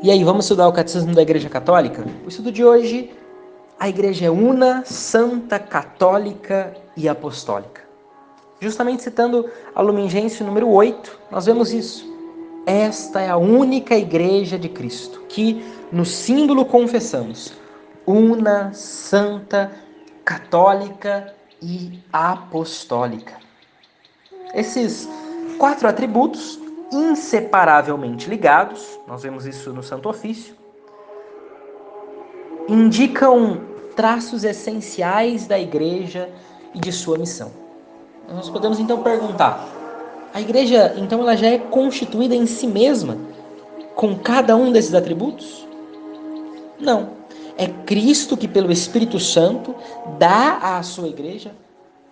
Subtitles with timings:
[0.00, 2.04] E aí, vamos estudar o Catecismo da Igreja Católica?
[2.24, 3.10] O estudo de hoje,
[3.80, 7.82] a Igreja é una, santa, católica e apostólica.
[8.60, 12.06] Justamente citando a Lumen Gentium número 8, nós vemos isso.
[12.64, 17.52] Esta é a única Igreja de Cristo, que no símbolo confessamos,
[18.06, 19.72] una, santa,
[20.24, 23.34] católica e apostólica.
[24.54, 25.08] Esses
[25.58, 26.60] quatro atributos
[26.92, 30.54] inseparavelmente ligados, nós vemos isso no Santo Ofício,
[32.68, 33.60] indicam
[33.96, 36.28] traços essenciais da igreja
[36.74, 37.50] e de sua missão.
[38.32, 39.66] Nós podemos então perguntar:
[40.32, 43.16] a igreja então ela já é constituída em si mesma
[43.94, 45.66] com cada um desses atributos?
[46.78, 47.16] Não.
[47.56, 49.74] É Cristo que pelo Espírito Santo
[50.16, 51.50] dá à sua igreja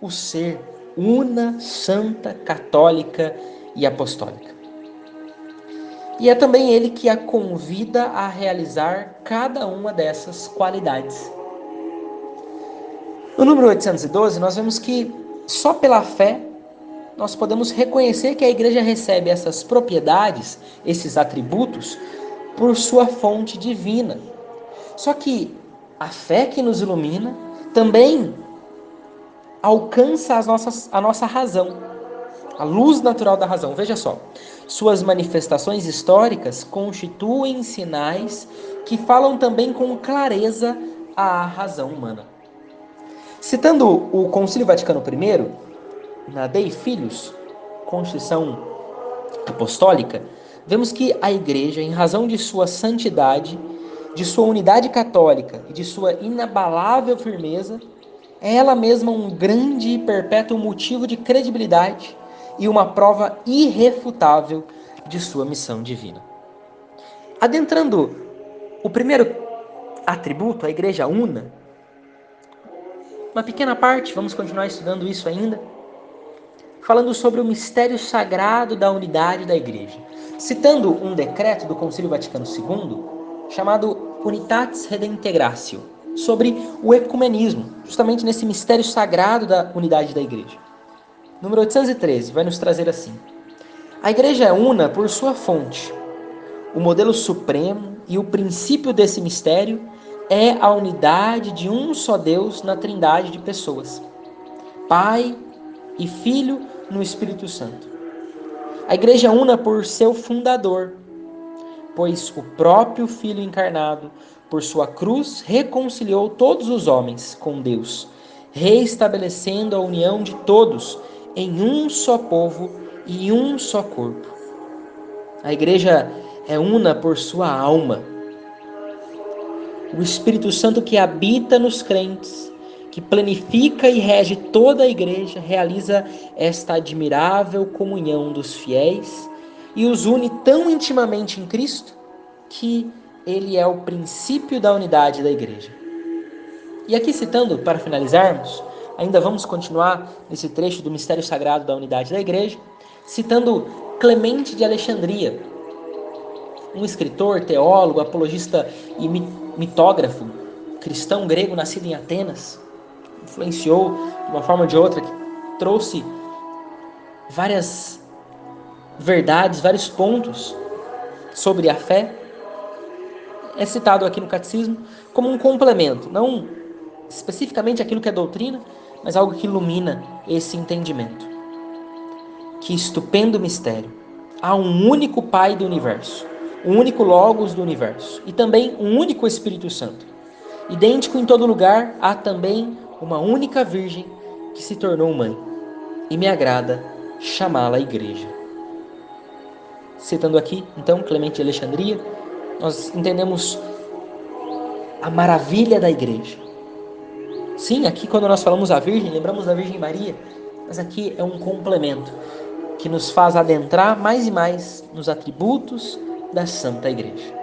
[0.01, 0.59] o ser
[0.97, 3.33] una, santa, católica
[3.73, 4.56] e apostólica.
[6.19, 11.31] E é também ele que a convida a realizar cada uma dessas qualidades.
[13.37, 15.13] No número 812, nós vemos que
[15.45, 16.41] só pela fé
[17.15, 21.97] nós podemos reconhecer que a igreja recebe essas propriedades, esses atributos,
[22.55, 24.19] por sua fonte divina.
[24.95, 25.55] Só que
[25.99, 27.35] a fé que nos ilumina
[27.73, 28.33] também
[29.61, 31.77] alcança as nossas, a nossa razão,
[32.57, 33.75] a luz natural da razão.
[33.75, 34.17] Veja só,
[34.67, 38.47] suas manifestações históricas constituem sinais
[38.85, 40.77] que falam também com clareza
[41.15, 42.25] a razão humana.
[43.39, 47.33] Citando o Concílio Vaticano I, na Dei Filhos,
[47.85, 48.59] Constituição
[49.45, 50.21] Apostólica,
[50.65, 53.57] vemos que a Igreja, em razão de sua santidade,
[54.15, 57.79] de sua unidade católica e de sua inabalável firmeza,
[58.41, 62.17] é ela mesma um grande e perpétuo motivo de credibilidade
[62.57, 64.65] e uma prova irrefutável
[65.07, 66.21] de sua missão divina.
[67.39, 68.15] Adentrando
[68.83, 69.35] o primeiro
[70.05, 71.51] atributo, a igreja una,
[73.33, 75.61] uma pequena parte, vamos continuar estudando isso ainda,
[76.81, 79.99] falando sobre o mistério sagrado da unidade da igreja,
[80.39, 83.03] citando um decreto do Concílio Vaticano II
[83.49, 85.81] chamado Unitatis Redintegratio,
[86.15, 90.57] sobre o ecumenismo, justamente nesse mistério sagrado da unidade da igreja.
[91.39, 93.13] Número 813 vai nos trazer assim:
[94.01, 95.93] A igreja é una por sua fonte.
[96.73, 99.81] O modelo supremo e o princípio desse mistério
[100.29, 104.01] é a unidade de um só Deus na trindade de pessoas,
[104.89, 105.35] Pai
[105.97, 107.87] e Filho no Espírito Santo.
[108.87, 110.93] A igreja é una por seu fundador,
[111.95, 114.11] pois o próprio Filho encarnado,
[114.49, 118.07] por sua cruz, reconciliou todos os homens com Deus,
[118.51, 120.97] reestabelecendo a união de todos
[121.37, 122.71] em um só povo
[123.05, 124.27] e um só corpo.
[125.43, 126.11] A igreja
[126.47, 128.01] é una por sua alma.
[129.95, 132.51] O Espírito Santo que habita nos crentes,
[132.89, 136.03] que planifica e rege toda a igreja, realiza
[136.35, 139.29] esta admirável comunhão dos fiéis
[139.75, 141.93] e os une tão intimamente em Cristo
[142.49, 142.89] que
[143.27, 145.69] ele é o princípio da unidade da igreja.
[146.87, 148.63] E aqui citando, para finalizarmos,
[148.97, 152.57] Ainda vamos continuar nesse trecho do mistério sagrado da unidade da igreja,
[153.05, 153.67] citando
[153.99, 155.39] Clemente de Alexandria,
[156.75, 158.67] um escritor, teólogo, apologista
[158.99, 160.25] e mitógrafo
[160.81, 162.59] cristão grego nascido em Atenas,
[163.23, 163.91] influenciou
[164.25, 165.11] de uma forma ou de outra, que
[165.59, 166.03] trouxe
[167.29, 167.99] várias
[168.97, 170.55] verdades, vários pontos
[171.33, 172.15] sobre a fé.
[173.57, 174.77] É citado aqui no catecismo
[175.13, 176.47] como um complemento, não
[177.09, 178.61] especificamente aquilo que é doutrina,
[179.07, 181.25] mas algo que ilumina esse entendimento.
[182.59, 183.89] Que estupendo mistério!
[184.41, 186.27] Há um único Pai do universo,
[186.65, 190.05] um único Logos do universo e também um único Espírito Santo.
[190.69, 194.05] Idêntico em todo lugar, há também uma única Virgem
[194.53, 195.37] que se tornou mãe.
[196.09, 196.83] E me agrada
[197.17, 198.27] chamá-la Igreja.
[199.97, 201.97] Citando aqui, então, Clemente de Alexandria,
[202.59, 203.57] nós entendemos
[205.01, 206.46] a maravilha da Igreja
[207.57, 210.15] Sim, aqui quando nós falamos a Virgem, lembramos da Virgem Maria,
[210.67, 212.11] mas aqui é um complemento
[212.77, 215.99] que nos faz adentrar mais e mais nos atributos
[216.31, 217.36] da Santa Igreja.